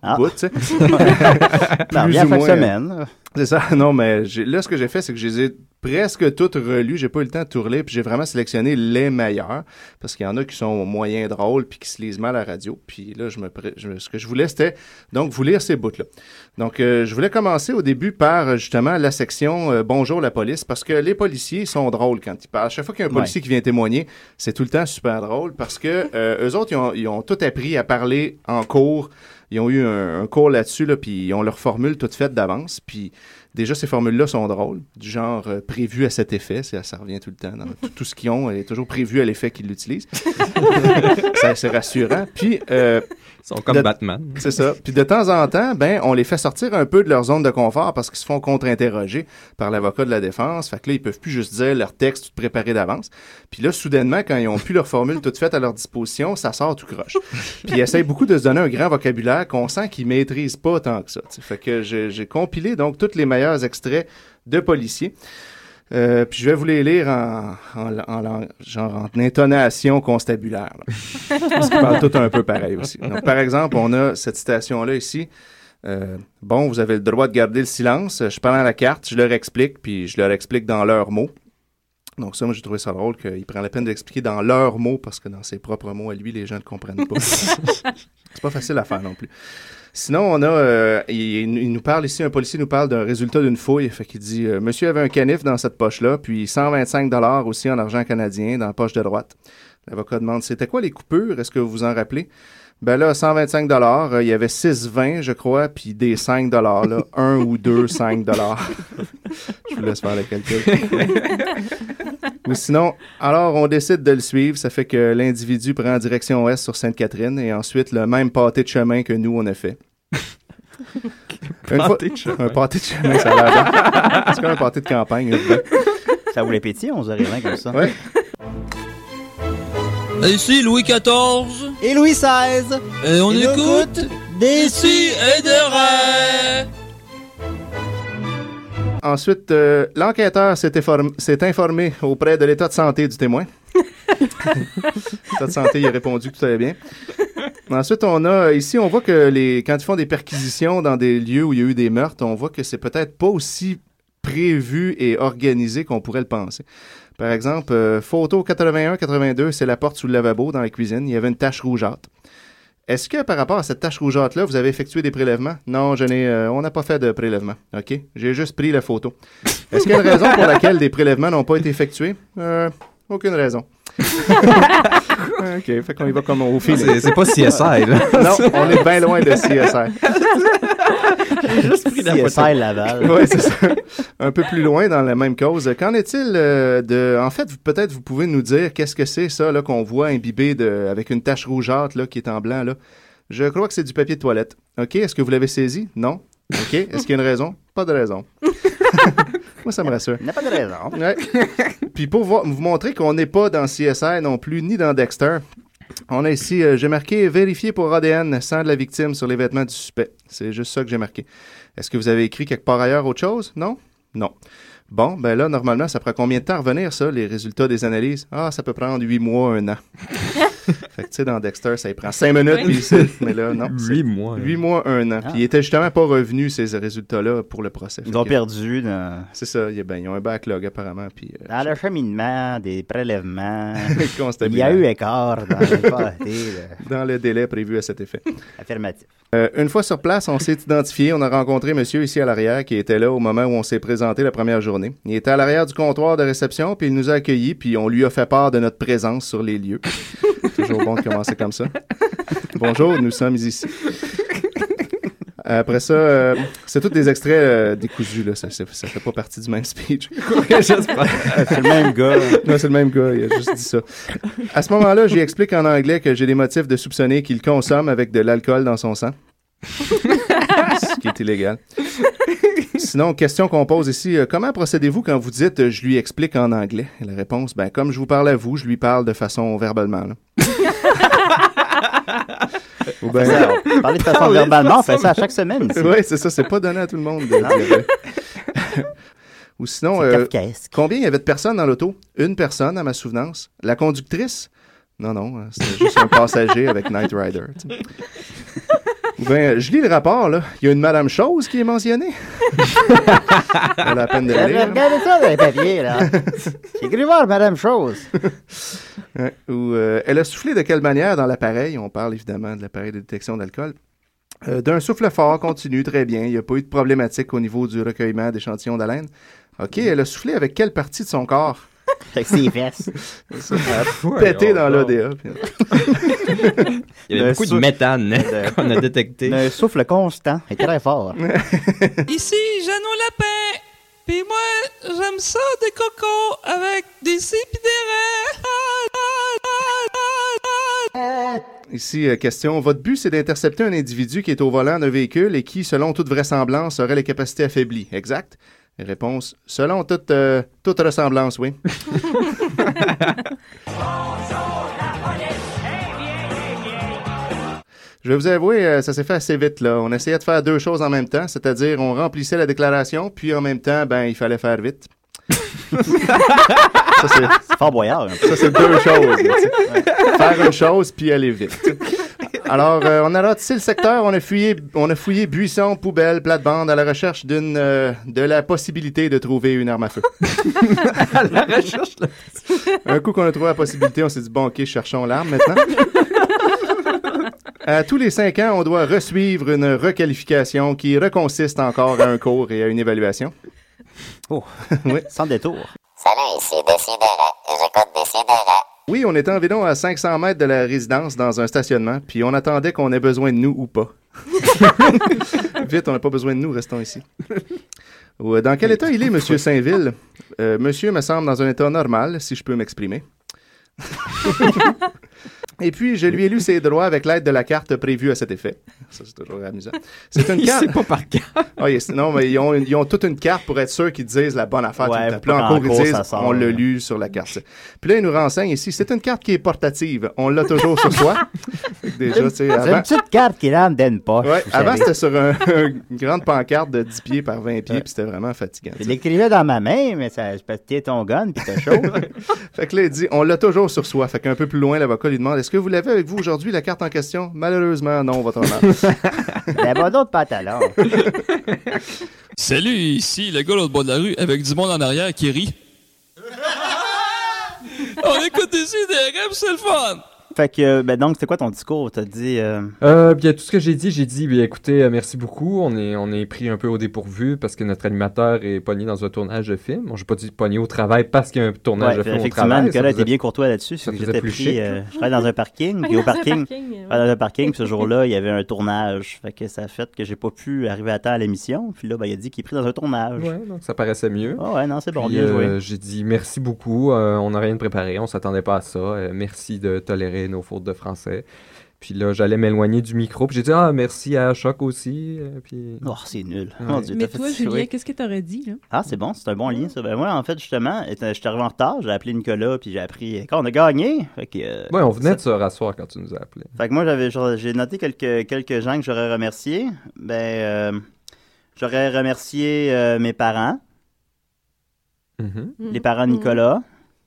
[0.01, 0.15] Ah.
[0.17, 0.29] bouts.
[0.39, 2.45] Plus bien ou moins.
[2.47, 3.05] semaine.
[3.35, 3.61] C'est ça.
[3.75, 6.97] Non, mais là ce que j'ai fait, c'est que je les ai presque toutes relues.
[6.97, 9.63] J'ai pas eu le temps de tout relire, puis j'ai vraiment sélectionné les meilleurs
[9.99, 12.39] parce qu'il y en a qui sont moyen drôles puis qui se lisent mal à
[12.39, 12.79] la radio.
[12.87, 14.75] Puis là, je me, je- ce que je voulais, c'était
[15.13, 16.05] donc vous lire ces bouts-là.
[16.57, 20.31] Donc, euh, je voulais commencer au début par euh, justement la section euh, Bonjour la
[20.31, 22.71] police parce que les policiers sont drôles quand ils parlent.
[22.71, 23.19] Chaque fois qu'il y a un Ouais.
[23.21, 24.07] policier qui vient témoigner,
[24.37, 27.21] c'est tout le temps super drôle parce que euh, eux autres, ils ont, ils ont
[27.21, 29.09] tout appris à parler en cours.
[29.49, 32.33] Ils ont eu un, un cours là-dessus, là, puis ils ont leur formule toute faite
[32.33, 32.81] d'avance.
[32.81, 33.13] Puis
[33.57, 36.63] déjà, ces formules-là sont drôles, du genre euh, prévu à cet effet.
[36.63, 37.57] Ça, ça revient tout le temps.
[37.57, 40.07] Dans tout, tout ce qu'ils ont est toujours prévu à l'effet qu'ils l'utilisent.
[41.35, 42.25] Ça, c'est rassurant.
[42.33, 43.01] Puis, euh,
[43.47, 44.21] sont comme de- Batman.
[44.39, 44.73] c'est ça.
[44.83, 47.43] Puis de temps en temps, ben, on les fait sortir un peu de leur zone
[47.43, 50.69] de confort parce qu'ils se font contre-interroger par l'avocat de la défense.
[50.69, 53.09] Fait que là, ils peuvent plus juste dire leur texte tout préparé d'avance.
[53.49, 56.51] Puis là, soudainement, quand ils ont plus leur formule toute faite à leur disposition, ça
[56.51, 57.17] sort tout croche.
[57.65, 60.79] Puis ils essayent beaucoup de se donner un grand vocabulaire qu'on sent qu'ils maîtrisent pas
[60.79, 61.21] tant que ça.
[61.39, 64.07] Fait que j'ai j'ai compilé donc tous les meilleurs extraits
[64.45, 65.13] de policiers.
[65.93, 70.73] Euh, puis je vais vous les lire en, en, en lang- genre en intonation constabulaire.
[70.85, 71.37] là.
[71.49, 72.97] Parce qu'ils parlent tout un peu pareil aussi.
[72.97, 75.29] Donc, par exemple, on a cette citation-là ici.
[75.85, 78.21] Euh, bon, vous avez le droit de garder le silence.
[78.27, 81.29] Je prends la carte, je leur explique, puis je leur explique dans leurs mots.
[82.17, 84.97] Donc ça, moi, j'ai trouvé ça drôle qu'il prend la peine d'expliquer dans leurs mots,
[84.97, 87.19] parce que dans ses propres mots à lui, les gens ne comprennent pas.
[87.19, 89.29] C'est pas facile à faire non plus.
[89.93, 93.41] Sinon, on a, euh, il, il nous parle ici, un policier nous parle d'un résultat
[93.41, 93.89] d'une fouille.
[93.89, 97.69] Fait qu'il dit, euh, Monsieur avait un canif dans cette poche-là, puis 125 dollars aussi
[97.69, 99.35] en argent canadien dans la poche de droite.
[99.87, 101.39] L'avocat demande, c'était quoi les coupures?
[101.39, 102.29] Est-ce que vous vous en rappelez?
[102.81, 106.85] Ben là, 125 dollars, euh, il y avait 6,20, je crois, puis des 5 dollars,
[106.85, 107.03] là.
[107.17, 108.69] Un ou deux 5 dollars.
[109.71, 110.61] je vous laisse faire le calcul.
[112.47, 114.57] Ou sinon, alors on décide de le suivre.
[114.57, 118.67] Ça fait que l'individu prend direction ouest sur Sainte-Catherine et ensuite le même pâté de
[118.69, 119.77] chemin que nous, on a fait.
[121.71, 122.35] Une fois- Pâté de chemin.
[122.39, 124.23] Un pâté de chemin, ça a l'air bien.
[124.33, 125.31] C'est comme un pâté de campagne.
[125.31, 125.37] là.
[126.33, 127.71] Ça voulait pétiller, on se rien comme ça.
[127.71, 127.91] Ouais.
[130.23, 131.66] Ici Louis XIV.
[131.81, 132.79] Et Louis XVI.
[133.05, 134.09] Et on Et écoute
[134.39, 136.67] des Ici et de Ray.
[139.03, 143.45] Ensuite, euh, l'enquêteur s'est informé auprès de l'état de santé du témoin.
[143.75, 146.73] l'état de santé, il a répondu que tout allait bien.
[147.69, 151.19] Ensuite, on a ici, on voit que les, quand ils font des perquisitions dans des
[151.19, 153.77] lieux où il y a eu des meurtres, on voit que c'est peut-être pas aussi
[154.23, 156.65] prévu et organisé qu'on pourrait le penser.
[157.17, 161.07] Par exemple, euh, photo 81-82, c'est la porte sous le lavabo dans la cuisine.
[161.07, 162.09] Il y avait une tache rougeâtre.
[162.87, 165.55] Est-ce que par rapport à cette tache rougeâtre-là, vous avez effectué des prélèvements?
[165.65, 167.55] Non, je n'ai, euh, on n'a pas fait de prélèvement.
[167.75, 167.99] OK?
[168.15, 169.15] J'ai juste pris la photo.
[169.71, 172.15] Est-ce qu'il y a une raison pour laquelle des prélèvements n'ont pas été effectués?
[172.37, 172.69] Euh,
[173.09, 173.65] aucune raison.
[173.99, 176.77] OK, fait qu'on y va comme au fil.
[176.77, 177.85] C'est- c'est pas CSI, là.
[178.23, 179.93] non, on est bien loin de CSI.
[181.49, 183.09] J'ai juste pris la CSI Laval.
[183.09, 183.55] Oui, c'est ça.
[184.19, 185.69] Un peu plus loin dans la même cause.
[185.79, 187.17] Qu'en est-il euh, de...
[187.21, 190.55] En fait, peut-être vous pouvez nous dire qu'est-ce que c'est ça là qu'on voit imbibé
[190.55, 190.87] de...
[190.89, 192.63] avec une tache rougeâtre là, qui est en blanc.
[192.63, 192.75] là.
[193.29, 194.55] Je crois que c'est du papier de toilette.
[194.79, 195.87] OK, est-ce que vous l'avez saisi?
[195.95, 196.21] Non?
[196.53, 197.55] OK, est-ce qu'il y a une raison?
[197.75, 198.23] Pas de raison.
[199.65, 200.17] Moi, ça me rassure.
[200.19, 200.89] Il n'y a pas de raison.
[200.97, 201.15] Ouais.
[201.93, 205.37] Puis pour vo- vous montrer qu'on n'est pas dans CSI non plus, ni dans Dexter,
[206.09, 209.35] on a ici, euh, j'ai marqué vérifier pour ADN sang de la victime sur les
[209.35, 210.11] vêtements du suspect.
[210.27, 211.25] C'est juste ça que j'ai marqué.
[211.75, 213.51] Est-ce que vous avez écrit quelque part ailleurs autre chose?
[213.55, 213.77] Non?
[214.13, 214.31] Non.
[214.89, 217.83] Bon, ben là, normalement, ça prend combien de temps à revenir, ça, les résultats des
[217.83, 218.25] analyses?
[218.31, 219.75] Ah, ça peut prendre huit mois, un an.
[219.97, 223.53] fait que, tu sais, dans Dexter, ça y prend cinq minutes, puis c'est- mais là,
[223.53, 223.67] non.
[223.77, 224.37] Huit mois.
[224.37, 225.19] Huit mois, un an.
[225.21, 228.01] Puis il était justement pas revenu, ces résultats-là, pour le procès.
[228.05, 230.21] Ils Fait ont que- perdu dans, C'est ça, il y a- ben, ils ont un
[230.21, 231.33] backlog, apparemment, puis...
[231.41, 233.73] euh, dans le cheminement des prélèvements.
[234.17, 234.53] Constamment.
[234.53, 235.57] Il y a eu écart dans
[236.89, 238.21] dans le délai prévu à cet effet.
[238.57, 239.07] Affirmatif.
[239.35, 241.11] Euh, une fois sur place, on s'est identifié.
[241.11, 243.79] On a rencontré monsieur ici à l'arrière qui était là au moment où on s'est
[243.79, 244.95] présenté la première journée.
[245.05, 247.89] Il était à l'arrière du comptoir de réception, puis il nous a accueillis, puis on
[247.89, 249.81] lui a fait part de notre présence sur les lieux.
[250.55, 251.65] Toujours bon de commencer comme ça.
[252.55, 253.65] Bonjour, nous sommes ici.
[255.49, 258.35] Après ça, euh, c'est tous des extraits euh, décousus, là.
[258.35, 260.09] Ça, ça, ça fait pas partie du même speech.
[260.59, 262.17] C'est le même gars.
[262.45, 263.79] Non, c'est le même gars, il a juste dit ça.
[264.53, 267.87] À ce moment-là, j'y explique en anglais que j'ai des motifs de soupçonner qu'il consomme
[267.87, 269.11] avec de l'alcool dans son sang.
[269.63, 271.57] Ce qui est illégal.
[272.77, 276.35] Sinon, question qu'on pose ici, euh, comment procédez-vous quand vous dites euh, je lui explique
[276.35, 276.87] en anglais?
[277.01, 279.55] Et la réponse, ben comme je vous parle à vous, je lui parle de façon
[279.57, 280.05] verbalement.
[283.03, 285.69] Ou ben- Ça, on parlait de façon verbalement, on fait ça à chaque semaine.
[285.69, 285.79] ici.
[285.83, 287.83] Oui, c'est ça, c'est pas donné à tout le monde de dire.
[289.59, 290.25] Ou sinon, euh,
[290.71, 291.95] combien il y avait de personnes dans l'auto?
[292.15, 293.49] Une personne, à ma souvenance.
[293.63, 294.49] La conductrice?
[294.99, 297.41] Non, non, euh, c'était juste un passager avec Knight Rider.
[299.19, 300.43] Bien, je lis le rapport, là.
[300.61, 302.13] Il y a une Madame Chose qui est mentionnée.
[303.75, 304.67] Pas la peine de le lire.
[304.69, 305.99] Regardez ça dans les papiers, là.
[306.81, 307.97] J'ai cru voir Madame Chose.
[309.17, 309.33] Ouais.
[309.49, 311.77] Ou euh, elle a soufflé de quelle manière dans l'appareil?
[311.77, 313.73] On parle évidemment de l'appareil de détection d'alcool.
[314.47, 316.23] Euh, D'un souffle fort, continu, très bien.
[316.23, 319.07] Il n'y a pas eu de problématique au niveau du recueillement d'échantillons d'haleine.
[319.59, 321.59] OK, elle a soufflé avec quelle partie de son corps?
[322.15, 322.47] Avec ses
[324.07, 325.09] a pété dans l'ODA.
[325.21, 325.31] puis-
[327.09, 328.17] Il y avait beaucoup de méthane
[328.55, 329.33] qu'on a détecté.
[329.33, 331.13] Un souffle constant et très fort.
[332.07, 333.61] Ici, Jeannot Lapin.
[334.07, 334.37] Puis moi,
[334.83, 337.67] j'aime ça des cocos avec des sépidérés.
[341.73, 342.59] Ici, euh, question.
[342.61, 345.91] Votre but, c'est d'intercepter un individu qui est au volant d'un véhicule et qui, selon
[345.91, 347.87] toute vraisemblance, aurait les capacités affaiblies.
[347.91, 348.37] Exact?
[348.79, 349.35] Réponse.
[349.45, 351.53] Selon toute, euh, toute ressemblance, oui.
[358.03, 359.79] Je vais vous avouer, euh, ça s'est fait assez vite, là.
[359.81, 363.33] On essayait de faire deux choses en même temps, c'est-à-dire on remplissait la déclaration, puis
[363.33, 364.85] en même temps, ben, il fallait faire vite.
[365.29, 367.27] ça, c'est...
[367.49, 368.07] C'est fort boyard.
[368.07, 368.27] peu.
[368.27, 369.17] Ça, c'est deux choses.
[369.17, 370.17] sais.
[370.17, 371.59] Faire une chose, puis aller vite.
[372.49, 376.21] Alors, euh, on a ratissé le secteur, on a fouillé, on a fouillé buissons, poubelles,
[376.21, 380.01] plates-bandes à la recherche d'une, euh, de la possibilité de trouver une arme à feu.
[381.31, 382.07] la recherche, là.
[382.85, 385.55] Un coup qu'on a trouvé la possibilité, on s'est dit, bon, OK, cherchons l'arme maintenant.
[387.65, 392.17] À tous les cinq ans, on doit resuivre une requalification qui reconsiste encore à un
[392.17, 393.33] cours et à une évaluation.
[394.29, 394.43] Oh,
[394.85, 395.01] Oui.
[395.09, 395.57] sans détour.
[395.97, 397.33] Salut, ici Décideret.
[397.49, 398.63] J'écoute Décideret.
[398.89, 402.33] Oui, on était environ à 500 mètres de la résidence dans un stationnement, puis on
[402.33, 403.93] attendait qu'on ait besoin de nous ou pas.
[405.69, 407.01] Vite, on n'a pas besoin de nous, restons ici.
[408.21, 409.93] Euh, Dans quel état il est, Monsieur Saint-Ville?
[410.39, 413.03] Euh, monsieur me semble dans un état normal, si je peux m'exprimer.
[415.59, 418.15] Et puis, je lui ai lu ses droits avec l'aide de la carte prévue à
[418.15, 418.57] cet effet.
[418.91, 419.71] Ça, c'est toujours amusant.
[420.11, 420.71] C'est une carte.
[420.71, 421.47] pas par carte.
[421.57, 423.91] Ah, yes, non, mais ils ont, une- ils ont toute une carte pour être sûrs
[423.91, 424.87] qu'ils disent la bonne affaire.
[424.89, 425.19] Ouais, tout le temps.
[425.21, 427.39] Puis là, en cours, ils disent sort, on l'a lu sur la carte.
[427.81, 430.11] Puis là, ils nous renseignent ici c'est une carte qui est portative.
[430.17, 431.15] On l'a toujours sur soi.
[431.97, 434.27] Déjà, C'est une avant, petite carte qui rentre dans une poche.
[434.27, 435.33] ouais, avant c'était sur un-
[435.89, 438.73] une grande pancarte de 10 pieds par 20 pieds, puis c'était vraiment fatigant.
[438.79, 441.81] Je l'écrivais dans ma main, mais ça, je pétais ton gun, puis t'as chaud.
[442.53, 444.07] Fait que là, il dit on l'a toujours sur soi.
[444.07, 446.51] Fait qu'un peu plus loin, l'avocat lui demande est-ce que vous l'avez avec vous aujourd'hui,
[446.51, 447.31] la carte en question?
[447.33, 448.59] Malheureusement, non, votre honneur.
[449.75, 450.59] Pas d'autres pantalons.
[452.37, 455.31] Salut, ici le gars l'autre bord de la rue avec du monde en arrière qui
[455.31, 455.53] rit.
[458.03, 460.03] On écoute ici des rêves, c'est le fun.
[460.37, 461.89] Fait que, ben donc, c'était quoi ton discours?
[461.89, 462.37] T'as dit...
[462.37, 465.61] euh, Euh, bien, tout ce que j'ai dit, j'ai dit, bien, écoutez, euh, merci beaucoup.
[465.63, 468.85] On est, on est pris un peu au dépourvu parce que notre animateur est pogné
[468.85, 469.85] dans un tournage de film.
[469.87, 472.03] Bon, j'ai pas dit pogné au travail parce qu'il y a un tournage Ouais, de
[472.03, 472.65] film au effectivement, travail.
[472.65, 473.77] Nicolas était bien courtois là-dessus.
[473.77, 474.59] J'étais plus pris, chic.
[474.59, 476.77] euh, je travaillais dans un parking, puis au parking, parking, ouais.
[476.81, 479.17] je travaillais dans un parking, puis ce jour-là, il y avait un tournage.
[479.23, 481.73] Fait que ça a fait que j'ai pas pu arriver à temps à l'émission.
[481.75, 483.23] Puis là, ben, il a dit qu'il est pris dans un tournage.
[483.23, 484.37] Ouais, donc ça paraissait mieux.
[484.39, 485.45] Ah ouais, non, c'est bon, bien joué.
[485.45, 486.91] euh, J'ai dit merci beaucoup.
[486.91, 487.97] euh, on n'a rien de préparé.
[487.97, 488.77] On s'attendait pas à ça.
[488.77, 491.25] euh, merci de tolérer nos fautes de français.
[491.79, 493.27] Puis là, j'allais m'éloigner du micro.
[493.27, 495.17] Puis j'ai dit ah merci à Choc aussi.
[495.19, 495.77] euh, puis...
[495.85, 496.51] Oh, c'est nul.
[496.59, 496.65] Ouais.
[496.65, 498.53] Mon Dieu, Mais toi, Julien, qu'est-ce que t'aurais dit, là?
[498.71, 499.83] Ah, c'est bon, c'est un bon lien, ça.
[499.83, 502.79] Ben, moi, en fait, justement, étant- j'étais arrivé en retard, j'ai appelé Nicolas, puis j'ai
[502.79, 504.07] appris quand on a gagné.
[504.15, 506.45] Fait que, euh, Ouais, on venait ça- de se rasseoir quand tu nous as appelés.
[506.57, 509.67] Fait que moi, j'avais, genre, j'ai noté quelques, quelques gens que j'aurais remerciés.
[509.95, 510.13] Ben,
[510.73, 510.79] euh,
[511.57, 513.59] j'aurais remercié euh, mes parents,
[515.19, 515.53] Mhm.
[515.73, 516.63] les parents de Nicolas, Mhm.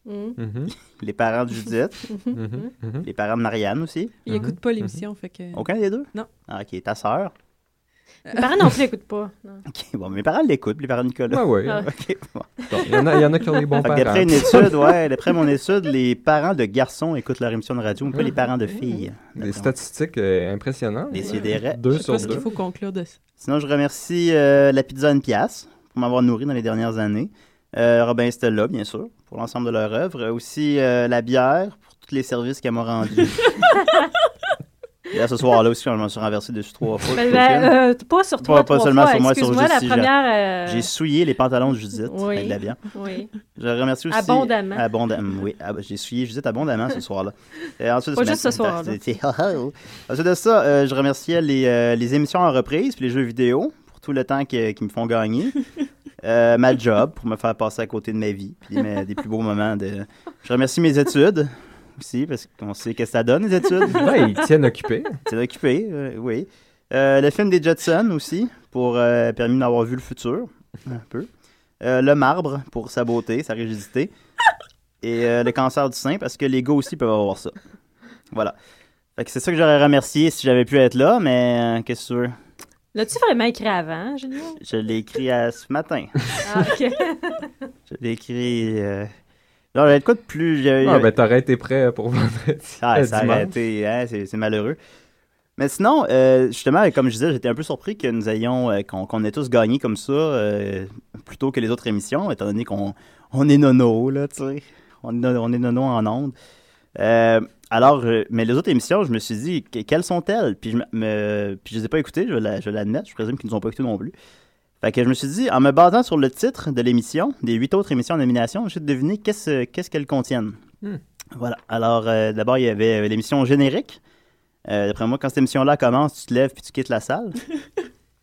[0.06, 0.66] Mhm.
[1.02, 2.70] les parents de Judith, Mhm.
[2.82, 3.02] Mhm.
[3.04, 4.10] les parents de Marianne aussi.
[4.26, 5.54] Il écoute pas l'émission, fait que...
[5.56, 6.04] Aucun des deux?
[6.14, 6.26] Non.
[6.48, 7.32] Ah, ok, ta sœur.
[8.24, 9.30] Mes parents non plus n'écoutent pas.
[9.44, 9.52] non.
[9.68, 11.38] Ok, bon, mes parents l'écoutent, les parents de Nicolas.
[11.68, 11.82] Ah.
[11.86, 12.40] Ok, bon.
[12.70, 13.94] Bon, Il y, en a- il y en a qui ont des bons parents.
[13.96, 17.80] d'après une étude, ouais, d'après mon étude, les parents de garçons écoutent leur émission de
[17.80, 19.12] radio, mais pas les parents de filles.
[19.36, 21.12] Des statistiques euh, impressionnantes.
[21.12, 21.76] Des sidérés.
[21.78, 22.26] Deux sur deux.
[22.26, 23.18] qu'il faut conclure de ça.
[23.36, 27.30] Sinon, je remercie euh, la pizza une pièce pour m'avoir nourri dans les dernières années.
[27.76, 30.28] Euh, Robin Stella, bien sûr, pour l'ensemble de leur œuvre.
[30.30, 33.28] Aussi euh, la bière pour tous les services qu'elle m'a rendus.
[35.12, 37.14] Et là, ce soir-là aussi, je m'en suis renversé dessus trois fois.
[37.16, 39.12] Ben, ben, euh, pas sur toi, Pas, seulement fois.
[39.12, 42.34] sur moi, sur j'ai- première, J'ai souillé les pantalons de Judith Oui.
[42.36, 42.76] avec de la bière.
[42.96, 43.28] Oui.
[43.56, 44.18] Je remercie aussi.
[44.18, 44.76] Abondamment.
[44.76, 45.54] Abondamment, oui.
[45.80, 47.32] J'ai souillé Judith abondamment ce soir-là.
[47.96, 48.80] Ensuite, Pas juste ce soir-là.
[50.10, 53.72] Ensuite de ça, euh, je remerciais les, les émissions en reprise puis les jeux vidéo
[54.10, 55.50] tout le temps qui, qui me font gagner.
[56.22, 59.14] Euh, ma job pour me faire passer à côté de ma vie puis mes- des
[59.14, 60.04] plus beaux moments de.
[60.42, 61.48] Je remercie mes études
[61.98, 63.88] aussi parce qu'on sait que ça donne les études.
[64.04, 65.02] Ouais, ils tiennent occupés.
[65.10, 66.46] Ils tiennent occupés, euh, oui.
[66.92, 68.96] Euh, le film des Jetsons aussi pour
[69.34, 70.46] permis d'avoir vu le futur
[70.90, 71.26] un peu.
[71.80, 74.10] Le marbre pour sa beauté, sa rigidité.
[75.02, 77.50] Et le cancer du sein parce que les gars aussi peuvent avoir ça.
[78.30, 78.54] Voilà.
[79.16, 82.12] Fait que c'est ça que j'aurais remercié si j'avais pu être là, mais qu'est-ce que
[82.14, 82.30] tu veux?
[82.94, 84.42] L'as-tu vraiment écrit avant, Julien?
[84.60, 86.06] Je l'ai écrit à ce matin.
[86.54, 86.90] Ah, ok.
[87.90, 88.80] Je l'ai écrit.
[88.80, 89.04] Euh...
[89.74, 90.68] Non, j'avais de quoi de plus.
[90.68, 92.78] Ah, ben t'aurais été prêt pour vendredi.
[92.82, 94.76] Ah, euh, ça hein, c'est c'est malheureux.
[95.60, 98.80] Mais sinon, euh, justement, comme je disais, j'étais un peu surpris que nous ayons, euh,
[98.80, 100.86] qu'on qu'on ait tous gagné comme ça, euh,
[101.26, 102.94] plutôt que les autres émissions, étant donné qu'on
[103.30, 104.62] on est nono, là, tu sais.
[105.02, 106.32] On, on est nono en ondes.
[107.70, 110.56] Alors, euh, mais les autres émissions, je me suis dit, que- quelles sont-elles?
[110.56, 113.38] Puis je, me, puis je les ai pas écoutées, je vais la- je je présume
[113.38, 114.12] qu'ils ne nous ont pas écoutées non plus.
[114.80, 117.52] Fait que je me suis dit, en me basant sur le titre de l'émission, des
[117.54, 120.52] huit autres émissions en nomination, j'ai deviné qu'est-ce qu'est-ce qu'elles contiennent.
[120.82, 120.96] Hmm.
[121.36, 121.56] Voilà.
[121.68, 124.00] Alors, euh, d'abord, il y avait euh, l'émission générique.
[124.68, 127.30] Euh, D'après moi, quand cette émission-là commence, tu te lèves puis tu quittes la salle.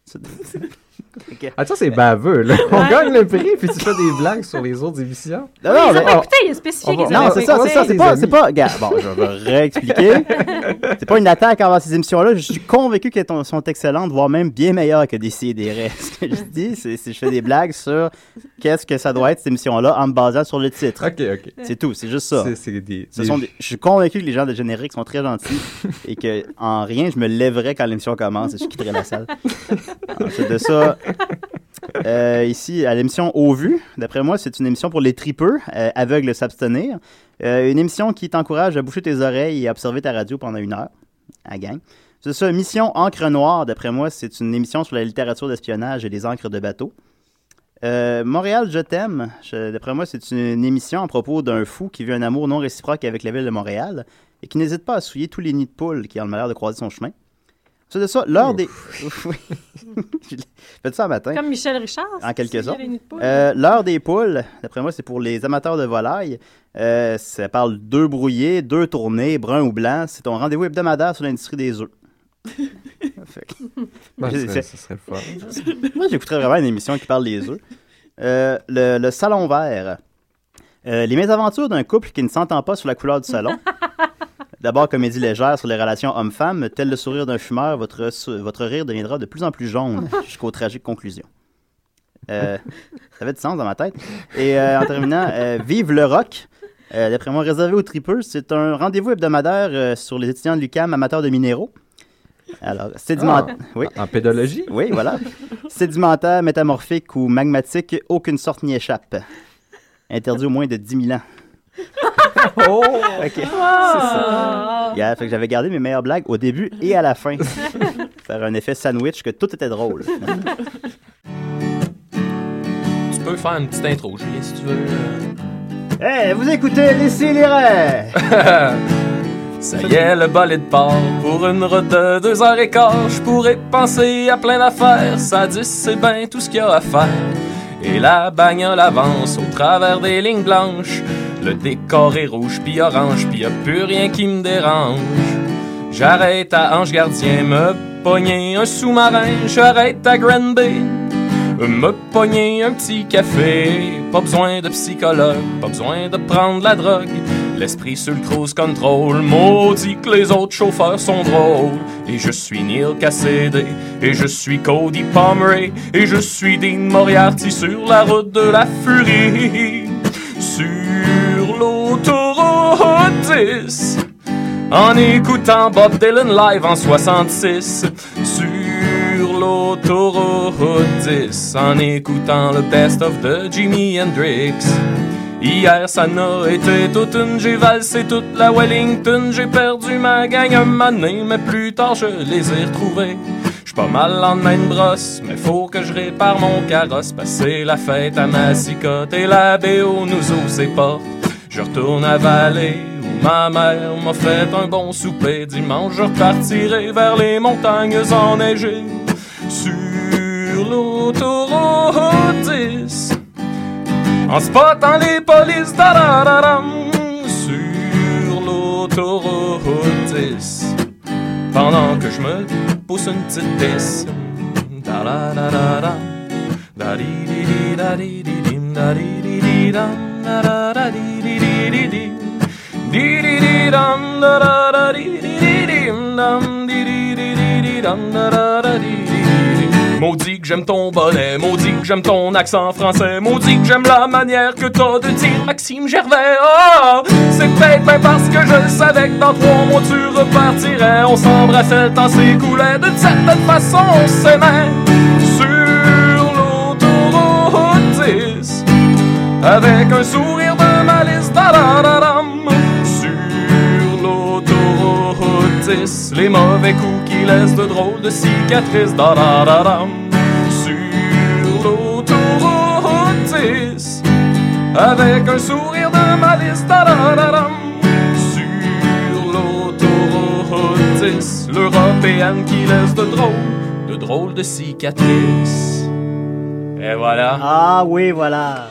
[1.31, 1.51] Ok.
[1.57, 2.55] Attends, c'est baveux, là.
[2.71, 2.89] On Ouais.
[2.89, 5.49] gagne le prix, puis tu fais des blagues sur les autres émissions.
[5.63, 7.63] Non, non, Ils ont mais- pas écouté, il a spécifié qu'ils Non, c'est pas ça,
[7.63, 10.13] c'est ça, c'est pas, c'est pas, gars, bon, je vais réexpliquer.
[10.99, 14.49] c'est pas une attaque envers ces émissions-là, je suis convaincu qu'elles sont- excellentes, voire même
[14.51, 15.89] bien meilleures que des CDR.
[15.99, 18.09] Ce que je dis, c'est c'est- je fais des blagues sur
[18.61, 21.05] qu'est-ce que ça doit être, cette émission-là, en me basant sur le titre.
[21.07, 21.53] Ok, ok.
[21.63, 22.43] C'est tout, c'est juste ça.
[22.43, 24.93] C'est- c'est des- Ce des- sont des- Je suis convaincu que les gens de générique
[24.93, 25.59] sont très gentils
[26.07, 29.25] et que en rien, je me lèverais quand l'émission commence et je quitterais la salle.
[30.23, 30.86] Ensuite de ça,
[32.05, 35.89] euh, ici, à l'émission Au Vu, d'après moi, c'est une émission pour les tripeux, euh,
[35.95, 36.99] aveugles s'abstenir.
[37.43, 40.57] Euh, une émission qui t'encourage à boucher tes oreilles et à observer ta radio pendant
[40.57, 40.89] une heure.
[41.45, 41.79] À gang.
[42.21, 46.09] C'est ça, Mission Encre Noire, d'après moi, c'est une émission sur la littérature d'espionnage et
[46.09, 46.91] les encres de bateau.
[47.83, 49.31] Euh, Montréal, je t'aime.
[49.51, 53.05] D'après moi, c'est une émission à propos d'un fou qui vit un amour non réciproque
[53.05, 54.05] avec la ville de Montréal
[54.41, 56.47] et qui n'hésite pas à souiller tous les nids de poules qui ont le malheur
[56.47, 57.11] de croiser son chemin.
[57.89, 58.67] C'est de ça, l'heure des.
[59.25, 59.35] Oui.
[60.29, 60.37] J'ai
[60.83, 61.33] fait ça un matin.
[61.33, 62.05] Comme Michel Richard.
[62.21, 62.79] En quelque sorte.
[63.21, 66.37] Euh, L'heure des poules, d'après moi, c'est pour les amateurs de volailles.
[66.75, 70.03] Euh, ça parle deux brouillés, deux tournées, brun ou blanc.
[70.07, 71.89] C'est ton rendez-vous hebdomadaire sur l'industrie des œufs.
[74.17, 75.15] Ben, C'est- ça, ça serait fun.
[75.95, 77.59] moi, j'écouterais vraiment une émission qui parle des œufs.
[78.19, 79.97] Euh, le, le salon vert.
[80.85, 83.57] Euh, les mésaventures d'un couple qui ne s'entend pas sur la couleur du salon.
[84.59, 86.69] D'abord, comédie légère sur les relations hommes-femmes.
[86.75, 90.49] Tel le sourire d'un fumeur, votre, votre rire deviendra de plus en plus jaune jusqu'aux
[90.49, 91.27] tragiques conclusions.
[92.31, 92.57] Euh,
[93.11, 93.93] ça avait du sens dans ma tête.
[94.35, 96.47] Et euh, en terminant, euh, Vive le rock.
[96.91, 101.21] D'après moi, réservé aux tripeux, c'est un rendez-vous hebdomadaire sur les étudiants de l'UQAM amateurs
[101.21, 101.69] de minéraux.
[102.61, 103.57] Alors, sédimentaire.
[103.59, 103.87] Ah, oui.
[103.97, 104.63] En pédologie?
[104.69, 105.19] Oui, voilà.
[105.67, 109.17] Sédimentaire, métamorphique ou magmatique, aucune sorte n'y échappe.
[110.09, 111.21] Interdit au moins de 10 000 ans.
[112.67, 112.83] oh!
[113.23, 113.31] Ok.
[113.35, 114.93] C'est ça.
[114.95, 117.37] Yeah, fait que j'avais gardé mes meilleures blagues au début et à la fin.
[118.25, 120.03] Faire un effet sandwich que tout était drôle.
[123.13, 124.77] Tu peux faire une petite intro, Julien, si tu veux.
[125.99, 128.05] Hey, vous écoutez les Scélérats!
[129.59, 133.09] Ça y est, le bolide part pour une route de deux heures et quart.
[133.09, 135.19] Je pourrais penser à plein d'affaires.
[135.19, 137.07] Ça dit, c'est bien tout ce qu'il y a à faire.
[137.87, 141.01] Et la bagnole avance au travers des lignes blanches.
[141.43, 144.99] Le décor est rouge puis orange, puis y a plus rien qui me dérange.
[145.91, 147.73] J'arrête à Ange Gardien, me
[148.03, 149.47] pogner un sous-marin.
[149.47, 150.73] J'arrête à Grand Bay,
[151.57, 153.93] me pogner un petit café.
[154.11, 157.09] Pas besoin de psychologue, pas besoin de prendre la drogue.
[157.57, 161.79] L'esprit sur le cruise control, maudit que les autres chauffeurs sont drôles.
[162.07, 163.65] Et je suis Neil Cassidy,
[163.99, 168.67] et je suis Cody Pomeray, et je suis Dean Moriarty sur la route de la
[168.83, 169.89] furie.
[170.39, 173.97] Sur l'autoroute 10,
[174.71, 177.85] en écoutant Bob Dylan live en 66.
[178.23, 184.53] Sur l'autoroute 10, en écoutant le best of de Jimi Hendrix.
[185.41, 190.53] Hier, ça n'a été toute une, j'ai valsé toute la Wellington, j'ai perdu ma gang
[190.53, 193.17] un mané, mais plus tard je les ai retrouvés.
[193.63, 197.77] J'suis pas mal lendemain de brosse, mais faut que je répare mon carrosse, passer la
[197.77, 201.03] fête à Massicotte et la BO nous ouvre ses portes.
[201.49, 205.45] Je retourne à Vallée, où ma mère m'a fait un bon souper.
[205.45, 208.83] Dimanche, je repartirai vers les montagnes enneigées.
[209.49, 209.71] Sur
[210.69, 212.36] l'autoroute 10,
[214.29, 215.73] en spotant les polices,
[217.27, 220.75] sur l'autoroute 10.
[221.53, 222.45] Pendant que je me
[222.87, 224.05] pousse une petite pisse,
[239.99, 244.05] Maudit que j'aime ton bonnet, maudit que j'aime ton accent français, maudit que j'aime la
[244.05, 246.37] manière que t'as de dire Maxime Gervais.
[246.39, 251.03] Oh, c'est peut-être bien parce que je savais que dans trois mois tu repartirais.
[251.07, 254.69] On s'embrassait, temps s'écoulait, d'une certaine façon on s'aimait.
[255.35, 257.79] Sur l'autoroute
[258.39, 258.65] 10,
[259.43, 261.31] avec un sourire de malice.
[265.67, 269.89] L'autoroute 10, les mauvais coups qui laissent de drôles de cicatrices, da-da-da-dam.
[270.49, 270.73] Sur
[271.63, 272.11] l'autoroute
[273.73, 274.03] 10,
[274.75, 277.51] avec un sourire de malice, da-da-da-dam.
[278.33, 285.89] Sur l'autoroute 10, l'européenne qui laisse de drôles, de drôles de cicatrices.
[286.79, 287.37] Et voilà.
[287.41, 288.69] Ah oui, voilà.